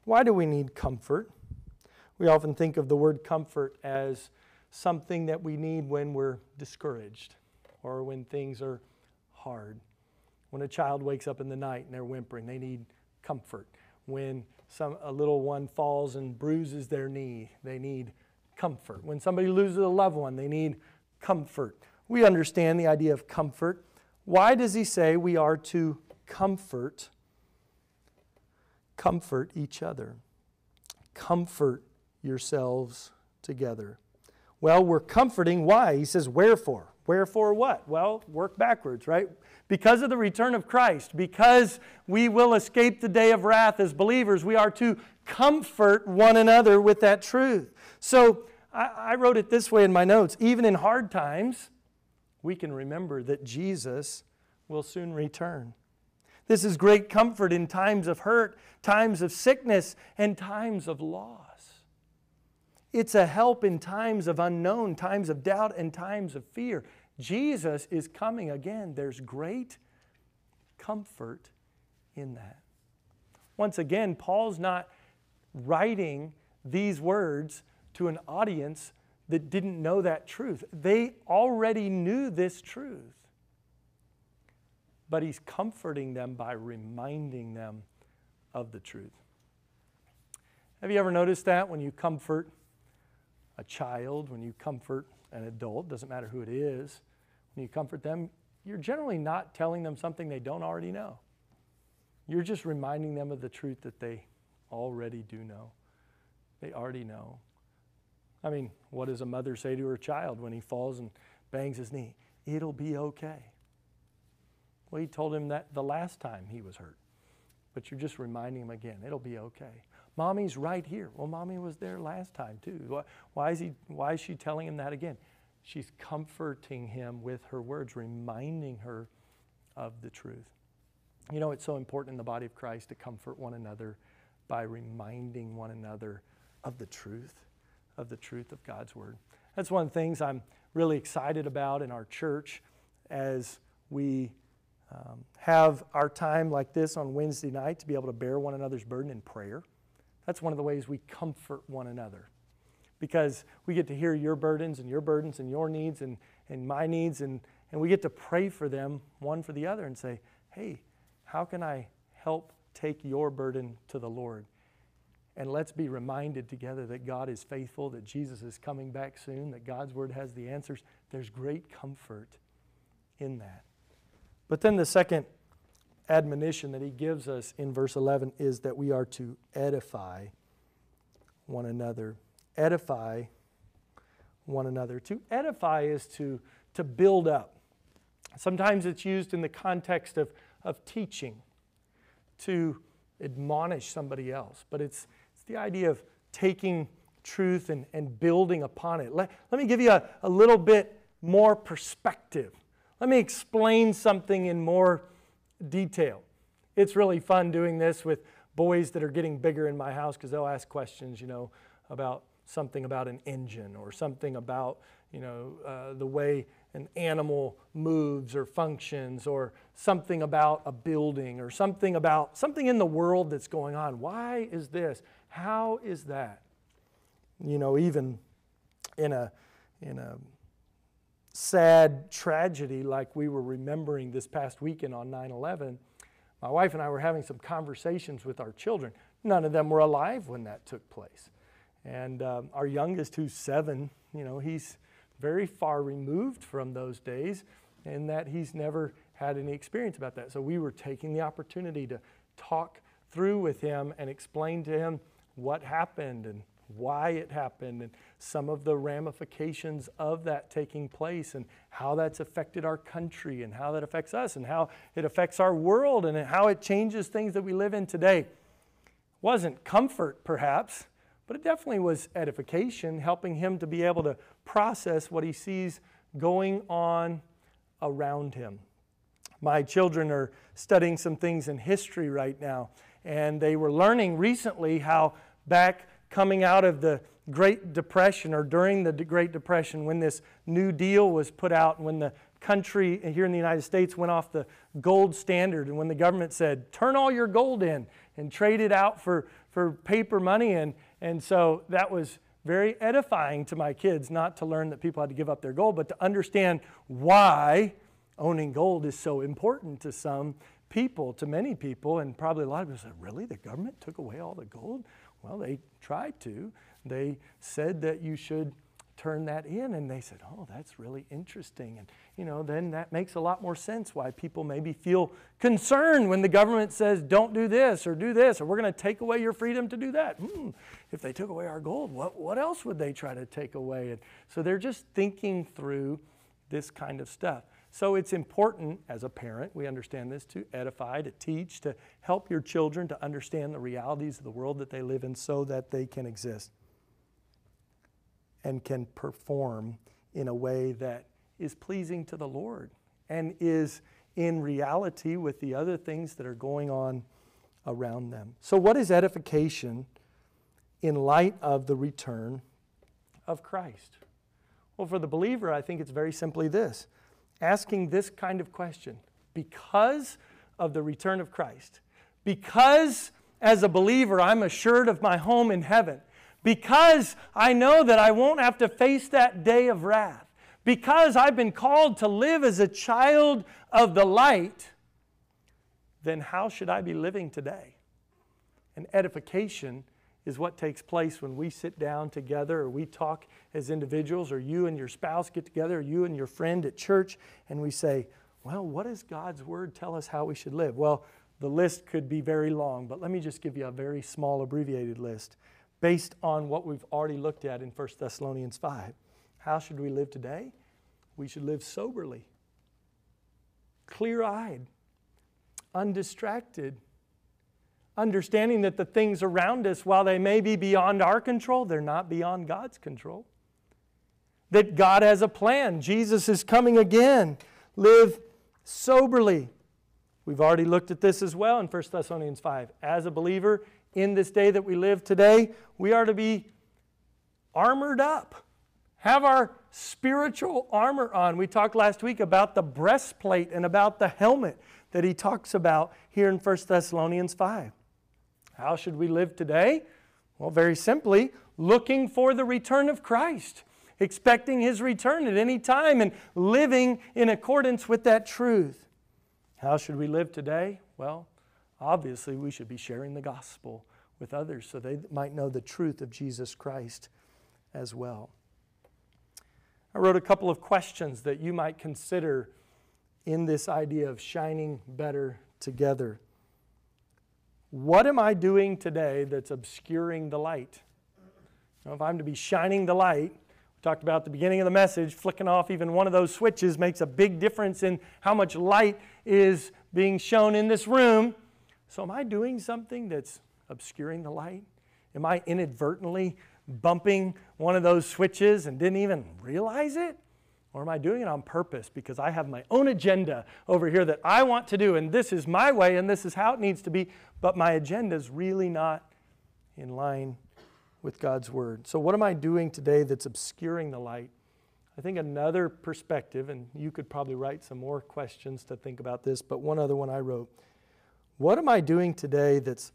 [0.06, 1.30] Why do we need comfort?
[2.20, 4.30] We often think of the word comfort as
[4.72, 7.36] something that we need when we're discouraged
[7.84, 8.82] or when things are
[9.34, 9.82] hard.
[10.52, 12.86] When a child wakes up in the night and they're whimpering, they need
[13.22, 13.68] comfort.
[14.06, 18.12] When some, a little one falls and bruises their knee, they need
[18.56, 19.04] comfort.
[19.04, 20.78] When somebody loses a loved one, they need
[21.22, 21.78] comfort.
[22.08, 23.86] We understand the idea of comfort.
[24.26, 27.10] Why does he say we are to comfort
[28.96, 30.16] comfort each other?
[31.14, 31.84] Comfort
[32.22, 33.12] yourselves
[33.42, 34.00] together.
[34.62, 35.98] Well, we're comforting why?
[35.98, 36.93] He says wherefore.
[37.06, 37.88] Wherefore what?
[37.88, 39.28] Well, work backwards, right?
[39.68, 43.94] Because of the return of Christ, because we will escape the day of wrath as
[43.94, 47.74] believers, we are to comfort one another with that truth.
[48.00, 51.70] So I, I wrote it this way in my notes even in hard times,
[52.42, 54.24] we can remember that Jesus
[54.68, 55.74] will soon return.
[56.48, 61.53] This is great comfort in times of hurt, times of sickness, and times of loss.
[62.94, 66.84] It's a help in times of unknown, times of doubt, and times of fear.
[67.20, 68.94] Jesus is coming again.
[68.94, 69.80] There's great
[70.78, 71.50] comfort
[72.16, 72.60] in that.
[73.58, 74.90] Once again, Paul's not
[75.56, 77.64] writing these words
[77.96, 78.94] to an audience
[79.30, 80.64] that didn't know that truth.
[80.72, 83.14] They already knew this truth.
[85.10, 87.84] But he's comforting them by reminding them
[88.54, 89.14] of the truth.
[90.82, 92.50] Have you ever noticed that when you comfort
[93.58, 97.02] a child, when you comfort an adult, doesn't matter who it is,
[97.56, 98.30] when you comfort them,
[98.66, 101.20] you're generally not telling them something they don't already know.
[102.28, 104.26] You're just reminding them of the truth that they
[104.72, 105.72] already do know.
[106.62, 107.40] They already know.
[108.44, 111.12] I mean, what does a mother say to her child when he falls and
[111.52, 112.16] bangs his knee?
[112.46, 113.46] It'll be okay.
[114.90, 116.98] Well, he told him that the last time he was hurt.
[117.74, 119.84] But you're just reminding him again, it'll be okay.
[120.16, 121.10] Mommy's right here.
[121.16, 123.04] Well, mommy was there last time too.
[123.34, 125.18] Why is, he, why is she telling him that again?
[125.64, 129.08] She's comforting him with her words, reminding her
[129.76, 130.50] of the truth.
[131.32, 133.98] You know, it's so important in the body of Christ to comfort one another
[134.48, 136.22] by reminding one another
[136.64, 137.34] of the truth
[137.98, 139.18] of the truth of God's Word.
[139.56, 140.42] That's one of the things I'm
[140.74, 142.62] really excited about in our church
[143.10, 144.32] as we
[144.92, 148.54] um, have our time like this on Wednesday night to be able to bear one
[148.54, 149.64] another's burden in prayer.
[150.26, 152.30] That's one of the ways we comfort one another
[153.00, 156.66] because we get to hear your burdens and your burdens and your needs and, and
[156.66, 159.98] my needs, and, and we get to pray for them one for the other and
[159.98, 160.82] say, hey,
[161.26, 164.46] how can I help take your burden to the Lord?
[165.36, 169.52] And let's be reminded together that God is faithful, that Jesus is coming back soon,
[169.52, 170.84] that God's Word has the answers.
[171.12, 172.30] There's great comfort
[173.20, 173.64] in that.
[174.48, 175.26] But then the second
[176.10, 180.28] admonition that he gives us in verse 11 is that we are to edify
[181.46, 182.16] one another.
[182.58, 183.24] Edify
[184.46, 185.00] one another.
[185.02, 186.40] To edify is to,
[186.74, 187.58] to build up.
[188.38, 190.32] Sometimes it's used in the context of,
[190.64, 191.42] of teaching,
[192.40, 192.78] to
[193.22, 196.88] admonish somebody else, but it's, it's the idea of taking
[197.24, 199.14] truth and, and building upon it.
[199.16, 202.52] Let, let me give you a, a little bit more perspective.
[203.00, 205.06] Let me explain something in more
[205.70, 206.22] detail.
[206.76, 208.24] It's really fun doing this with
[208.56, 211.52] boys that are getting bigger in my house because they'll ask questions, you know,
[211.90, 214.80] about something about an engine or something about,
[215.12, 221.40] you know, uh, the way an animal moves or functions or something about a building
[221.40, 224.00] or something about something in the world that's going on.
[224.00, 225.02] Why is this?
[225.30, 226.42] How is that?
[227.44, 228.20] You know, even
[228.98, 229.32] in a
[229.82, 230.18] in a
[231.34, 235.78] sad tragedy like we were remembering this past weekend on 9/11,
[236.42, 238.94] my wife and I were having some conversations with our children.
[239.24, 241.30] None of them were alive when that took place.
[241.86, 244.78] And um, our youngest, who's seven, you know, he's
[245.20, 247.46] very far removed from those days
[247.86, 250.32] in that he's never had any experience about that.
[250.32, 252.00] So we were taking the opportunity to
[252.38, 255.00] talk through with him and explain to him
[255.36, 256.44] what happened and
[256.76, 262.20] why it happened and some of the ramifications of that taking place and how that's
[262.20, 266.18] affected our country and how that affects us and how it affects our world and
[266.28, 268.26] how it changes things that we live in today.
[269.22, 270.86] wasn't comfort, perhaps,
[271.28, 275.80] but it definitely was edification, helping him to be able to process what he sees
[276.18, 277.22] going on
[277.82, 278.60] around him.
[279.42, 282.70] My children are studying some things in history right now,
[283.04, 285.14] and they were learning recently how
[285.48, 290.72] back coming out of the Great Depression or during the Great Depression, when this New
[290.72, 294.32] Deal was put out, and when the country here in the United States went off
[294.32, 294.46] the
[294.80, 298.72] gold standard, and when the government said, turn all your gold in and trade it
[298.72, 300.54] out for, for paper money.
[300.54, 305.02] And, and so that was very edifying to my kids, not to learn that people
[305.02, 307.74] had to give up their gold, but to understand why
[308.20, 310.36] owning gold is so important to some
[310.70, 312.00] people, to many people.
[312.00, 313.26] And probably a lot of people said, Really?
[313.26, 314.84] The government took away all the gold?
[315.24, 316.52] Well, they tried to.
[316.86, 318.54] They said that you should
[318.96, 321.80] turn that in and they said oh that's really interesting.
[321.80, 326.10] And you know then that makes a lot more sense why people maybe feel concerned
[326.10, 329.02] when the government says don't do this or do this or we're going to take
[329.02, 330.18] away your freedom to do that.
[330.18, 330.50] Hmm,
[330.92, 333.92] if they took away our gold what, what else would they try to take away?
[333.92, 336.00] And so they're just thinking through
[336.50, 341.02] this kind of stuff so it's important as a parent we understand this to edify
[341.02, 344.84] to teach to help your children to understand the realities of the world that they
[344.84, 346.52] live in so that they can exist
[348.44, 349.78] and can perform
[350.14, 351.06] in a way that
[351.40, 352.72] is pleasing to the Lord
[353.10, 353.82] and is
[354.16, 357.04] in reality with the other things that are going on
[357.66, 358.36] around them.
[358.40, 359.86] So, what is edification
[360.82, 362.42] in light of the return
[363.26, 363.98] of Christ?
[364.78, 366.88] Well, for the believer, I think it's very simply this
[367.42, 368.98] asking this kind of question
[369.34, 370.18] because
[370.60, 371.80] of the return of Christ,
[372.24, 376.02] because as a believer I'm assured of my home in heaven
[376.44, 380.26] because I know that I won't have to face that day of wrath,
[380.66, 384.72] because I've been called to live as a child of the light,
[386.04, 387.76] then how should I be living today?
[388.76, 389.84] And edification
[390.26, 394.40] is what takes place when we sit down together or we talk as individuals or
[394.40, 397.18] you and your spouse get together or you and your friend at church
[397.50, 398.08] and we say,
[398.44, 400.76] well, what does God's word tell us how we should live?
[400.76, 401.06] Well,
[401.40, 404.42] the list could be very long, but let me just give you a very small
[404.42, 405.36] abbreviated list
[405.82, 408.94] based on what we've already looked at in 1 Thessalonians 5.
[409.40, 410.54] How should we live today?
[411.18, 412.26] We should live soberly,
[413.88, 414.68] clear eyed,
[415.76, 416.78] undistracted,
[417.98, 422.10] understanding that the things around us, while they may be beyond our control, they're not
[422.10, 423.26] beyond God's control.
[424.52, 425.82] That God has a plan.
[425.82, 427.38] Jesus is coming again.
[427.76, 428.20] Live
[428.64, 429.50] soberly.
[430.26, 432.72] We've already looked at this as well in 1 Thessalonians 5.
[432.82, 436.52] As a believer, in this day that we live today, we are to be
[437.54, 438.36] armored up,
[438.98, 441.36] have our spiritual armor on.
[441.38, 444.60] We talked last week about the breastplate and about the helmet
[444.92, 447.72] that he talks about here in 1 Thessalonians 5.
[448.54, 449.84] How should we live today?
[450.38, 453.64] Well, very simply, looking for the return of Christ,
[454.00, 458.88] expecting his return at any time, and living in accordance with that truth.
[459.58, 460.82] How should we live today?
[460.98, 461.28] Well,
[461.80, 463.86] obviously we should be sharing the gospel
[464.20, 467.10] with others so they might know the truth of Jesus Christ
[467.74, 468.30] as well.
[469.96, 472.50] I wrote a couple of questions that you might consider
[473.26, 476.20] in this idea of shining better together.
[477.74, 480.80] What am I doing today that's obscuring the light?
[481.84, 484.72] Now, if I'm to be shining the light, we talked about the beginning of the
[484.72, 488.56] message, flicking off even one of those switches makes a big difference in how much
[488.56, 491.34] light is being shown in this room.
[491.88, 494.62] So, am I doing something that's obscuring the light?
[495.16, 500.16] Am I inadvertently bumping one of those switches and didn't even realize it?
[500.74, 504.06] Or am I doing it on purpose because I have my own agenda over here
[504.06, 506.60] that I want to do, and this is my way, and this is how it
[506.60, 507.10] needs to be,
[507.42, 509.14] but my agenda is really not
[509.78, 510.36] in line
[511.04, 511.86] with God's Word?
[511.86, 514.32] So, what am I doing today that's obscuring the light?
[514.98, 519.24] I think another perspective, and you could probably write some more questions to think about
[519.24, 520.50] this, but one other one I wrote
[521.38, 522.92] what am I doing today that's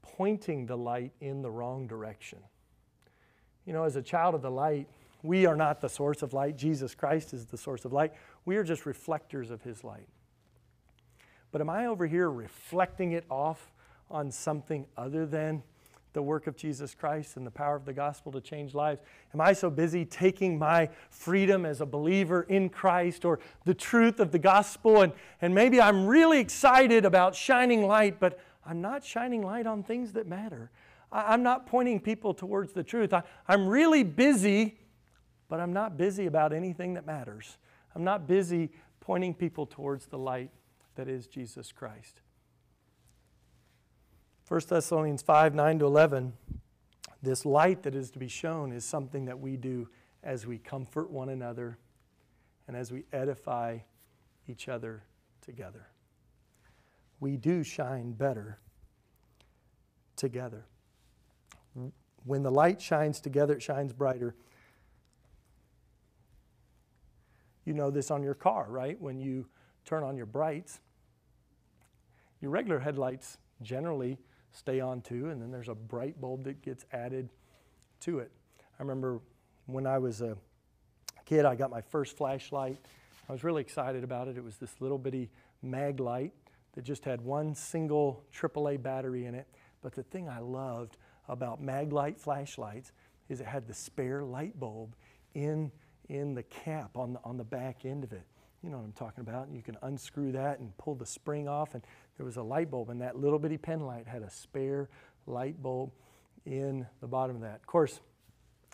[0.00, 2.38] pointing the light in the wrong direction?
[3.66, 4.88] You know, as a child of the light,
[5.22, 6.56] we are not the source of light.
[6.56, 8.12] Jesus Christ is the source of light.
[8.44, 10.08] We are just reflectors of His light.
[11.52, 13.72] But am I over here reflecting it off
[14.10, 15.62] on something other than
[16.12, 19.00] the work of Jesus Christ and the power of the gospel to change lives?
[19.32, 24.20] Am I so busy taking my freedom as a believer in Christ or the truth
[24.20, 25.02] of the gospel?
[25.02, 29.82] And, and maybe I'm really excited about shining light, but I'm not shining light on
[29.82, 30.70] things that matter.
[31.12, 33.12] I, am not pointing people towards the truth.
[33.12, 34.78] I, I'm really busy,
[35.50, 37.58] but I'm not busy about anything that matters.
[37.94, 38.70] I'm not busy
[39.00, 40.50] pointing people towards the light
[40.94, 42.20] that is Jesus Christ.
[44.48, 46.32] 1 Thessalonians 5 9 to 11,
[47.22, 49.88] this light that is to be shown is something that we do
[50.22, 51.78] as we comfort one another
[52.68, 53.78] and as we edify
[54.46, 55.02] each other
[55.40, 55.88] together.
[57.18, 58.58] We do shine better
[60.14, 60.66] together.
[62.24, 64.34] When the light shines together, it shines brighter.
[67.70, 69.00] You know this on your car, right?
[69.00, 69.46] When you
[69.84, 70.80] turn on your brights,
[72.40, 74.18] your regular headlights generally
[74.50, 77.28] stay on too, and then there's a bright bulb that gets added
[78.00, 78.32] to it.
[78.58, 79.20] I remember
[79.66, 80.36] when I was a
[81.24, 82.76] kid, I got my first flashlight.
[83.28, 84.36] I was really excited about it.
[84.36, 85.30] It was this little bitty
[85.64, 86.32] Maglite
[86.72, 89.46] that just had one single AAA battery in it.
[89.80, 90.96] But the thing I loved
[91.28, 92.90] about Maglite flashlights
[93.28, 94.96] is it had the spare light bulb
[95.34, 95.70] in,
[96.10, 98.24] in the cap on the, on the back end of it.
[98.62, 99.48] You know what I'm talking about.
[99.50, 101.82] You can unscrew that and pull the spring off, and
[102.16, 104.90] there was a light bulb, and that little bitty pen light had a spare
[105.26, 105.92] light bulb
[106.44, 107.56] in the bottom of that.
[107.56, 108.00] Of course,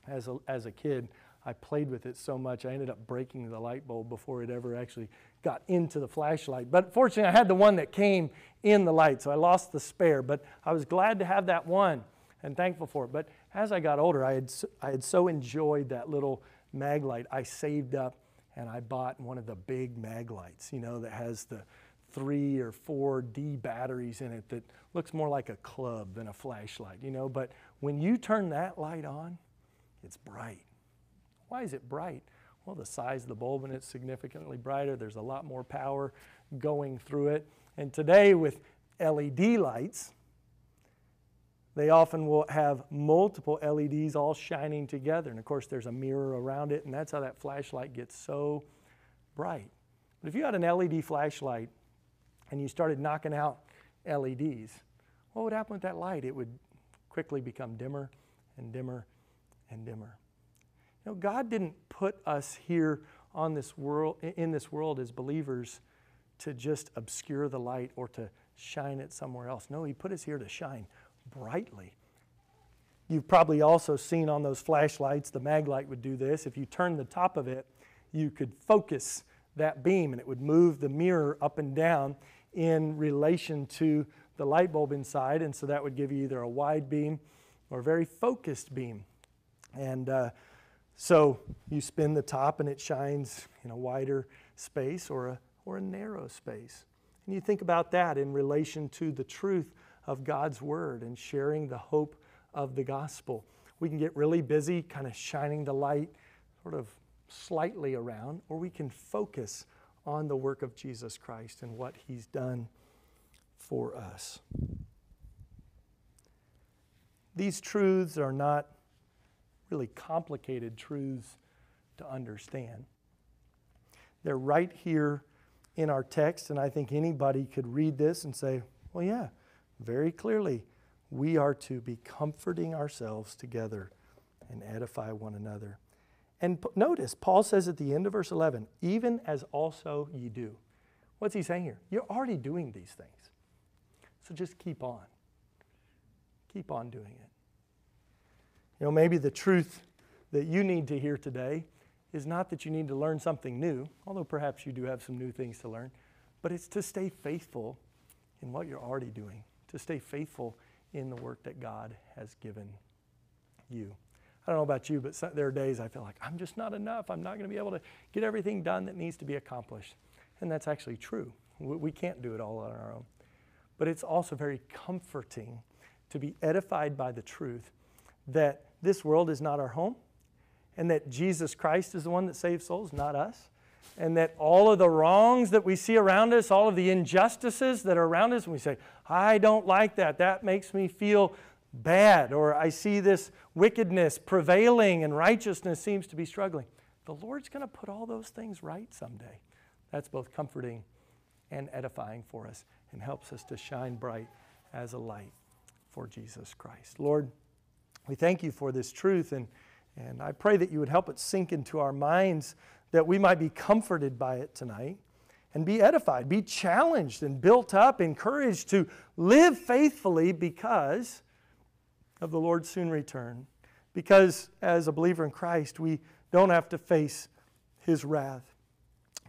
[0.09, 1.09] as a, as a kid,
[1.45, 4.51] I played with it so much, I ended up breaking the light bulb before it
[4.51, 5.09] ever actually
[5.45, 6.73] got into the flashlight.
[6.73, 8.31] But fortunately, I had the one that came
[8.65, 10.23] in the light, so I lost the spare.
[10.23, 12.03] But I was glad to have that one
[12.43, 13.13] and thankful for it.
[13.13, 16.43] But as I got older, I had, I had so enjoyed that little
[16.75, 18.17] Maglite, I saved up
[18.57, 21.63] and I bought one of the big Maglites, you know, that has the
[22.13, 24.63] three or four D batteries in it that
[24.95, 27.29] looks more like a club than a flashlight, you know.
[27.29, 27.51] But
[27.81, 29.37] when you turn that light on,
[30.03, 30.65] it's bright.
[31.49, 32.23] Why is it bright?
[32.65, 34.97] Well, the size of the bulb in it's significantly brighter.
[34.97, 36.13] There's a lot more power
[36.59, 37.47] going through it.
[37.77, 38.61] And today, with
[38.99, 40.13] LED lights,
[41.77, 45.29] they often will have multiple LEDs all shining together.
[45.29, 48.65] And of course, there's a mirror around it, and that's how that flashlight gets so
[49.37, 49.71] bright.
[50.23, 51.69] But if you had an LED flashlight
[52.51, 53.59] and you started knocking out
[54.07, 54.73] LEDs,
[55.35, 56.25] what would happen with that light?
[56.25, 56.59] It would
[57.11, 58.11] quickly become dimmer
[58.57, 59.07] and dimmer
[59.71, 60.19] and dimmer.
[61.05, 63.03] You know, God didn't put us here
[63.35, 65.81] on this world in this world as believers
[66.39, 69.67] to just obscure the light or to shine it somewhere else.
[69.69, 70.87] No, he put us here to shine
[71.31, 71.93] brightly.
[73.09, 76.47] You've probably also seen on those flashlights, the Maglite would do this.
[76.47, 77.67] If you turn the top of it,
[78.13, 79.23] you could focus
[79.55, 82.17] that beam and it would move the mirror up and down
[82.53, 84.07] in relation to
[84.37, 85.41] the light bulb inside.
[85.43, 87.21] And so that would give you either a wide beam
[87.71, 89.05] or a very focused beam.
[89.79, 90.31] And uh,
[90.97, 95.77] so you spin the top and it shines in a wider space or a, or
[95.77, 96.87] a narrow space.
[97.27, 99.75] And you think about that in relation to the truth
[100.07, 102.17] of God's Word and sharing the hope
[102.55, 103.45] of the gospel.
[103.81, 106.09] We can get really busy, kind of shining the light
[106.63, 106.89] sort of
[107.29, 109.67] slightly around, or we can focus
[110.07, 112.69] on the work of Jesus Christ and what He's done
[113.59, 114.39] for us.
[117.35, 118.69] These truths are not
[119.69, 121.37] really complicated truths
[121.99, 122.85] to understand.
[124.23, 125.23] They're right here
[125.77, 129.29] in our text, and I think anybody could read this and say, well, yeah,
[129.81, 130.65] very clearly,
[131.11, 133.91] we are to be comforting ourselves together
[134.51, 135.79] and edify one another.
[136.41, 140.57] And notice, Paul says at the end of verse 11, even as also ye do.
[141.19, 141.81] What's he saying here?
[141.91, 143.31] You're already doing these things.
[144.23, 145.01] So just keep on.
[146.53, 147.31] Keep on doing it.
[148.81, 149.81] You know, maybe the truth
[150.33, 151.65] that you need to hear today
[152.13, 155.19] is not that you need to learn something new, although perhaps you do have some
[155.19, 155.91] new things to learn,
[156.43, 157.79] but it's to stay faithful
[158.43, 159.43] in what you're already doing
[159.77, 160.57] to stay faithful
[160.93, 162.69] in the work that God has given
[163.71, 163.95] you.
[164.47, 166.73] I don't know about you, but there are days I feel like I'm just not
[166.73, 167.11] enough.
[167.11, 167.81] I'm not going to be able to
[168.13, 169.97] get everything done that needs to be accomplished.
[170.41, 171.33] And that's actually true.
[171.59, 173.05] We can't do it all on our own.
[173.79, 175.59] But it's also very comforting
[176.11, 177.73] to be edified by the truth
[178.29, 179.97] that this world is not our home
[180.77, 183.51] and that Jesus Christ is the one that saves souls, not us
[183.97, 187.83] and that all of the wrongs that we see around us, all of the injustices
[187.85, 188.77] that are around us, and we say,
[189.09, 190.19] I don't like that.
[190.19, 191.35] That makes me feel
[191.73, 192.33] bad.
[192.33, 196.67] Or I see this wickedness prevailing and righteousness seems to be struggling.
[197.07, 199.41] The Lord's going to put all those things right someday.
[199.93, 200.83] That's both comforting
[201.51, 204.29] and edifying for us and helps us to shine bright
[204.73, 205.33] as a light
[205.91, 206.99] for Jesus Christ.
[206.99, 207.31] Lord,
[208.09, 209.47] we thank you for this truth and,
[209.97, 212.57] and I pray that you would help it sink into our minds
[212.93, 214.99] that we might be comforted by it tonight
[215.55, 221.23] and be edified, be challenged and built up, encouraged to live faithfully because
[222.21, 223.47] of the Lord's soon return.
[223.95, 227.29] Because as a believer in Christ, we don't have to face
[227.79, 228.55] his wrath.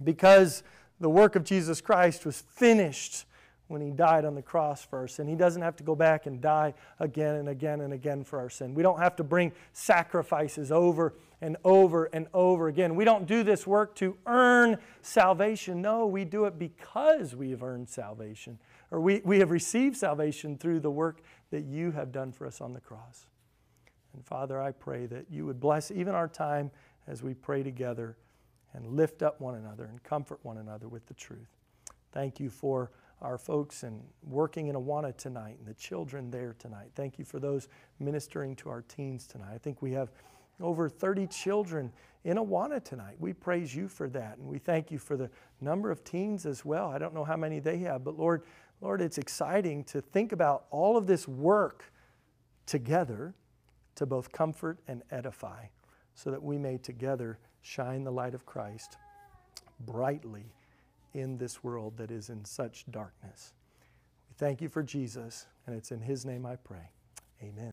[0.04, 0.64] Because
[1.00, 3.26] the work of Jesus Christ was finished
[3.68, 5.28] when he died on the cross for our sin.
[5.28, 8.50] He doesn't have to go back and die again and again and again for our
[8.50, 8.74] sin.
[8.74, 12.96] We don't have to bring sacrifices over and over and over again.
[12.96, 15.82] We don't do this work to earn salvation.
[15.82, 18.58] No, we do it because we have earned salvation,
[18.90, 22.62] or we, we have received salvation through the work that you have done for us
[22.62, 23.28] on the cross.
[24.14, 26.72] And Father, I pray that you would bless even our time
[27.06, 28.18] as we pray together
[28.74, 31.58] and lift up one another and comfort one another with the truth.
[32.12, 32.92] Thank you for
[33.22, 36.92] our folks and working in Awana tonight and the children there tonight.
[36.96, 37.68] Thank you for those
[38.00, 39.54] ministering to our teens tonight.
[39.54, 40.12] I think we have
[40.62, 41.92] over 30 children
[42.24, 43.16] in Awana tonight.
[43.20, 45.30] We praise you for that and we thank you for the
[45.62, 46.90] number of teens as well.
[46.90, 48.44] I don't know how many they have, but Lord,
[48.82, 51.92] Lord, it's exciting to think about all of this work
[52.66, 53.34] together
[53.96, 55.66] to both comfort and edify
[56.14, 58.98] so that we may together shine the light of Christ
[59.80, 60.54] brightly
[61.14, 63.54] in this world that is in such darkness.
[64.30, 66.92] We thank you for Jesus, and it's in his name I pray.
[67.42, 67.66] Amen.